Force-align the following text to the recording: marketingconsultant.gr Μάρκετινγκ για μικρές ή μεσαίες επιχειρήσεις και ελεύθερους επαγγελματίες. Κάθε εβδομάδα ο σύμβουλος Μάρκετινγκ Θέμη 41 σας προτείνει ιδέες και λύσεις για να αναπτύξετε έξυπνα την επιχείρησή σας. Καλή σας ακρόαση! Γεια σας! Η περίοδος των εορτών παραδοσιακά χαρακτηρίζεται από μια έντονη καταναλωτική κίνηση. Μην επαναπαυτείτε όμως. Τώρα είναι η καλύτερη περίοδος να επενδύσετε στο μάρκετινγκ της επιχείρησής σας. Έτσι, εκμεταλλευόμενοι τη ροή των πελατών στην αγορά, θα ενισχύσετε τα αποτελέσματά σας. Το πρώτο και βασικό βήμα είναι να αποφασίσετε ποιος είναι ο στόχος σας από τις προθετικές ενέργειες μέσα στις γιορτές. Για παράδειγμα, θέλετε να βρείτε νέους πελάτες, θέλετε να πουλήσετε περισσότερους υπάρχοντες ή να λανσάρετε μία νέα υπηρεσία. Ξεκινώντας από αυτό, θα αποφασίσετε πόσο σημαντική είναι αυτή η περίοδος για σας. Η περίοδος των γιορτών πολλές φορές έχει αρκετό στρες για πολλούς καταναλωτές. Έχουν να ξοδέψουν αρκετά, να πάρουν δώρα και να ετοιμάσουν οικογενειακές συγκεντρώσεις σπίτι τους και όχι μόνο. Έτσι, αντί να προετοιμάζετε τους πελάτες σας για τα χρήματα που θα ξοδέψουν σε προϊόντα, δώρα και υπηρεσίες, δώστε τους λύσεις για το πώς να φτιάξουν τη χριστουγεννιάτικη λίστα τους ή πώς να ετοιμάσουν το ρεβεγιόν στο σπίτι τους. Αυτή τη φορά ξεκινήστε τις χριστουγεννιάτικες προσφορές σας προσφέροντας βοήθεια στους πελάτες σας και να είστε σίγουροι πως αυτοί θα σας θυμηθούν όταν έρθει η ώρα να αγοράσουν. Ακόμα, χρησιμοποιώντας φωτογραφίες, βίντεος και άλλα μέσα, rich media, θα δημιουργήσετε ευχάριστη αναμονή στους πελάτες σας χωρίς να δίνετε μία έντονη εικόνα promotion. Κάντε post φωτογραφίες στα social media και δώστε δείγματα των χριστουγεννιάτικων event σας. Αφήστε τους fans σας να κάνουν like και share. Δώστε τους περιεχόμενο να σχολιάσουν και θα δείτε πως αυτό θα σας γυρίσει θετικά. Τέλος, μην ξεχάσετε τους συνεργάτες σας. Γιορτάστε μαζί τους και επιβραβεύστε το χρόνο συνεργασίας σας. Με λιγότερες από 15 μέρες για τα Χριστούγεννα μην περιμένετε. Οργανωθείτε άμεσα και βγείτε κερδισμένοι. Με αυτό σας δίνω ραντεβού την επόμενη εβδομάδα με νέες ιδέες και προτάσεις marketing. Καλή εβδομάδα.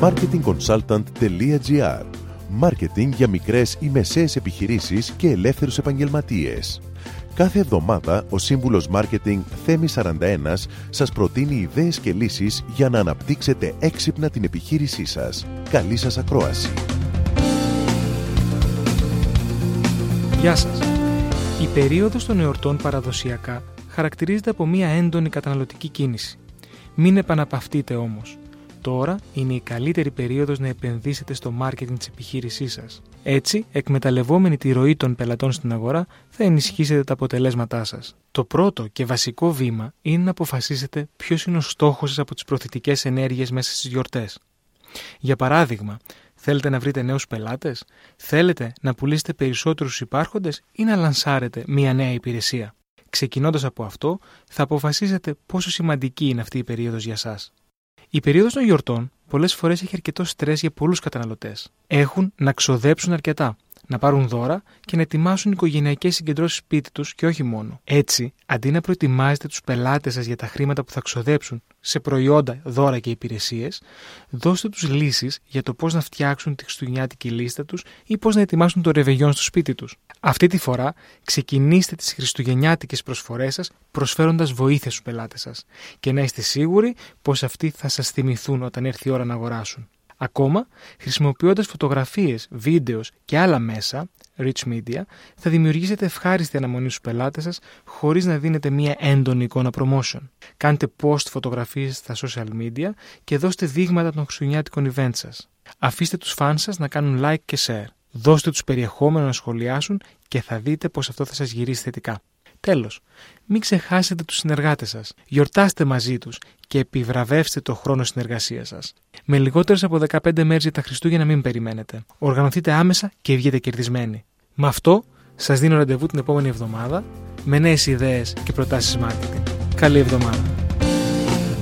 marketingconsultant.gr 0.00 2.04
Μάρκετινγκ 2.48 3.12
για 3.12 3.28
μικρές 3.28 3.76
ή 3.80 3.88
μεσαίες 3.88 4.36
επιχειρήσεις 4.36 5.10
και 5.10 5.30
ελεύθερους 5.30 5.78
επαγγελματίες. 5.78 6.80
Κάθε 7.34 7.58
εβδομάδα 7.58 8.24
ο 8.30 8.38
σύμβουλος 8.38 8.88
Μάρκετινγκ 8.88 9.42
Θέμη 9.64 9.86
41 9.94 10.12
σας 10.90 11.12
προτείνει 11.12 11.54
ιδέες 11.54 11.98
και 11.98 12.12
λύσεις 12.12 12.64
για 12.74 12.88
να 12.88 12.98
αναπτύξετε 12.98 13.74
έξυπνα 13.78 14.30
την 14.30 14.44
επιχείρησή 14.44 15.04
σας. 15.04 15.46
Καλή 15.70 15.96
σας 15.96 16.18
ακρόαση! 16.18 16.72
Γεια 20.40 20.56
σας! 20.56 20.78
Η 21.62 21.66
περίοδος 21.74 22.26
των 22.26 22.40
εορτών 22.40 22.76
παραδοσιακά 22.76 23.62
χαρακτηρίζεται 23.88 24.50
από 24.50 24.66
μια 24.66 24.88
έντονη 24.88 25.28
καταναλωτική 25.28 25.88
κίνηση. 25.88 26.38
Μην 26.94 27.16
επαναπαυτείτε 27.16 27.94
όμως. 27.94 28.38
Τώρα 28.80 29.18
είναι 29.34 29.54
η 29.54 29.60
καλύτερη 29.60 30.10
περίοδος 30.10 30.58
να 30.58 30.68
επενδύσετε 30.68 31.34
στο 31.34 31.50
μάρκετινγκ 31.50 31.98
της 31.98 32.06
επιχείρησής 32.06 32.72
σας. 32.72 33.02
Έτσι, 33.22 33.64
εκμεταλλευόμενοι 33.72 34.56
τη 34.56 34.72
ροή 34.72 34.96
των 34.96 35.14
πελατών 35.14 35.52
στην 35.52 35.72
αγορά, 35.72 36.06
θα 36.28 36.44
ενισχύσετε 36.44 37.04
τα 37.04 37.12
αποτελέσματά 37.12 37.84
σας. 37.84 38.16
Το 38.30 38.44
πρώτο 38.44 38.86
και 38.86 39.04
βασικό 39.04 39.52
βήμα 39.52 39.92
είναι 40.02 40.24
να 40.24 40.30
αποφασίσετε 40.30 41.08
ποιος 41.16 41.44
είναι 41.44 41.56
ο 41.56 41.60
στόχος 41.60 42.08
σας 42.08 42.18
από 42.18 42.34
τις 42.34 42.44
προθετικές 42.44 43.04
ενέργειες 43.04 43.50
μέσα 43.50 43.70
στις 43.72 43.90
γιορτές. 43.90 44.38
Για 45.18 45.36
παράδειγμα, 45.36 45.96
θέλετε 46.34 46.68
να 46.68 46.78
βρείτε 46.78 47.02
νέους 47.02 47.26
πελάτες, 47.26 47.84
θέλετε 48.16 48.72
να 48.80 48.94
πουλήσετε 48.94 49.32
περισσότερους 49.32 50.00
υπάρχοντες 50.00 50.62
ή 50.72 50.84
να 50.84 50.96
λανσάρετε 50.96 51.64
μία 51.66 51.94
νέα 51.94 52.12
υπηρεσία. 52.12 52.74
Ξεκινώντας 53.10 53.64
από 53.64 53.84
αυτό, 53.84 54.18
θα 54.48 54.62
αποφασίσετε 54.62 55.34
πόσο 55.46 55.70
σημαντική 55.70 56.28
είναι 56.28 56.40
αυτή 56.40 56.58
η 56.58 56.64
περίοδος 56.64 57.04
για 57.04 57.16
σας. 57.16 57.52
Η 58.10 58.20
περίοδος 58.20 58.52
των 58.52 58.64
γιορτών 58.64 59.10
πολλές 59.28 59.54
φορές 59.54 59.82
έχει 59.82 59.94
αρκετό 59.94 60.24
στρες 60.24 60.60
για 60.60 60.70
πολλούς 60.70 61.00
καταναλωτές. 61.00 61.72
Έχουν 61.86 62.32
να 62.36 62.52
ξοδέψουν 62.52 63.12
αρκετά, 63.12 63.56
να 63.88 63.98
πάρουν 63.98 64.28
δώρα 64.28 64.62
και 64.80 64.96
να 64.96 65.02
ετοιμάσουν 65.02 65.52
οικογενειακές 65.52 66.14
συγκεντρώσεις 66.14 66.58
σπίτι 66.58 66.90
τους 66.90 67.14
και 67.14 67.26
όχι 67.26 67.42
μόνο. 67.42 67.80
Έτσι, 67.84 68.32
αντί 68.46 68.70
να 68.70 68.80
προετοιμάζετε 68.80 69.48
τους 69.48 69.60
πελάτες 69.60 70.14
σας 70.14 70.26
για 70.26 70.36
τα 70.36 70.46
χρήματα 70.46 70.84
που 70.84 70.92
θα 70.92 71.00
ξοδέψουν 71.00 71.62
σε 71.80 72.00
προϊόντα, 72.00 72.60
δώρα 72.64 72.98
και 72.98 73.10
υπηρεσίες, 73.10 73.82
δώστε 74.30 74.68
τους 74.68 74.88
λύσεις 74.88 75.38
για 75.44 75.62
το 75.62 75.74
πώς 75.74 75.94
να 75.94 76.00
φτιάξουν 76.00 76.54
τη 76.54 76.64
χριστουγεννιάτικη 76.64 77.30
λίστα 77.30 77.64
τους 77.64 77.84
ή 78.04 78.18
πώς 78.18 78.34
να 78.34 78.40
ετοιμάσουν 78.40 78.82
το 78.82 78.90
ρεβεγιόν 78.90 79.32
στο 79.32 79.42
σπίτι 79.42 79.74
τους. 79.74 79.96
Αυτή 80.20 80.46
τη 80.46 80.58
φορά 80.58 80.94
ξεκινήστε 81.24 81.96
τις 81.96 82.12
χριστουγεννιάτικες 82.12 83.02
προσφορές 83.02 83.54
σας 83.54 83.70
προσφέροντας 83.90 84.52
βοήθεια 84.52 84.90
στους 84.90 85.02
πελάτες 85.02 85.40
σας 85.40 85.64
και 86.00 86.12
να 86.12 86.20
είστε 86.20 86.40
σίγουροι 86.40 86.94
πως 87.22 87.42
αυτοί 87.42 87.70
θα 87.70 87.88
σας 87.88 88.10
θυμηθούν 88.10 88.62
όταν 88.62 88.86
έρθει 88.86 89.08
η 89.08 89.12
ώρα 89.12 89.24
να 89.24 89.34
αγοράσουν. 89.34 89.88
Ακόμα, 90.20 90.66
χρησιμοποιώντας 90.98 91.66
φωτογραφίες, 91.66 92.48
βίντεος 92.50 93.10
και 93.24 93.38
άλλα 93.38 93.58
μέσα, 93.58 94.08
rich 94.38 94.64
media, 94.66 95.02
θα 95.36 95.50
δημιουργήσετε 95.50 96.04
ευχάριστη 96.04 96.56
αναμονή 96.56 96.88
στους 96.88 97.00
πελάτες 97.00 97.42
σας 97.44 97.58
χωρίς 97.84 98.24
να 98.24 98.38
δίνετε 98.38 98.70
μία 98.70 98.96
έντονη 98.98 99.44
εικόνα 99.44 99.70
promotion. 99.78 100.20
Κάντε 100.56 100.86
post 101.02 101.26
φωτογραφίες 101.30 101.96
στα 101.96 102.14
social 102.16 102.46
media 102.60 102.90
και 103.24 103.38
δώστε 103.38 103.66
δείγματα 103.66 104.12
των 104.12 104.24
χριστουγεννιάτικων 104.24 104.92
event 104.94 105.10
σας. 105.12 105.48
Αφήστε 105.78 106.16
τους 106.16 106.34
fans 106.38 106.54
σας 106.56 106.78
να 106.78 106.88
κάνουν 106.88 107.20
like 107.22 107.42
και 107.44 107.58
share. 107.60 107.86
Δώστε 108.10 108.50
τους 108.50 108.64
περιεχόμενο 108.64 109.26
να 109.26 109.32
σχολιάσουν 109.32 110.00
και 110.28 110.40
θα 110.40 110.58
δείτε 110.58 110.88
πως 110.88 111.08
αυτό 111.08 111.24
θα 111.24 111.34
σας 111.34 111.50
γυρίσει 111.50 111.82
θετικά. 111.82 112.20
Τέλος, 112.60 113.00
μην 113.44 113.60
ξεχάσετε 113.60 114.22
τους 114.22 114.36
συνεργάτες 114.36 114.88
σας. 114.88 115.12
Γιορτάστε 115.26 115.84
μαζί 115.84 116.18
τους 116.18 116.38
και 116.66 116.78
επιβραβεύστε 116.78 117.60
το 117.60 117.74
χρόνο 117.74 118.04
συνεργασίας 118.04 118.68
σας. 118.68 118.92
Με 119.24 119.38
λιγότερες 119.38 119.84
από 119.84 119.98
15 119.98 120.44
μέρες 120.44 120.62
για 120.62 120.72
τα 120.72 120.82
Χριστούγεννα 120.82 121.24
μην 121.24 121.42
περιμένετε. 121.42 122.02
Οργανωθείτε 122.18 122.72
άμεσα 122.72 123.12
και 123.20 123.36
βγείτε 123.36 123.58
κερδισμένοι. 123.58 124.24
Με 124.54 124.66
αυτό 124.66 125.04
σας 125.34 125.60
δίνω 125.60 125.76
ραντεβού 125.76 126.06
την 126.06 126.18
επόμενη 126.18 126.48
εβδομάδα 126.48 127.04
με 127.44 127.58
νέες 127.58 127.86
ιδέες 127.86 128.32
και 128.44 128.52
προτάσεις 128.52 128.98
marketing. 129.00 129.42
Καλή 129.74 129.98
εβδομάδα. 129.98 130.67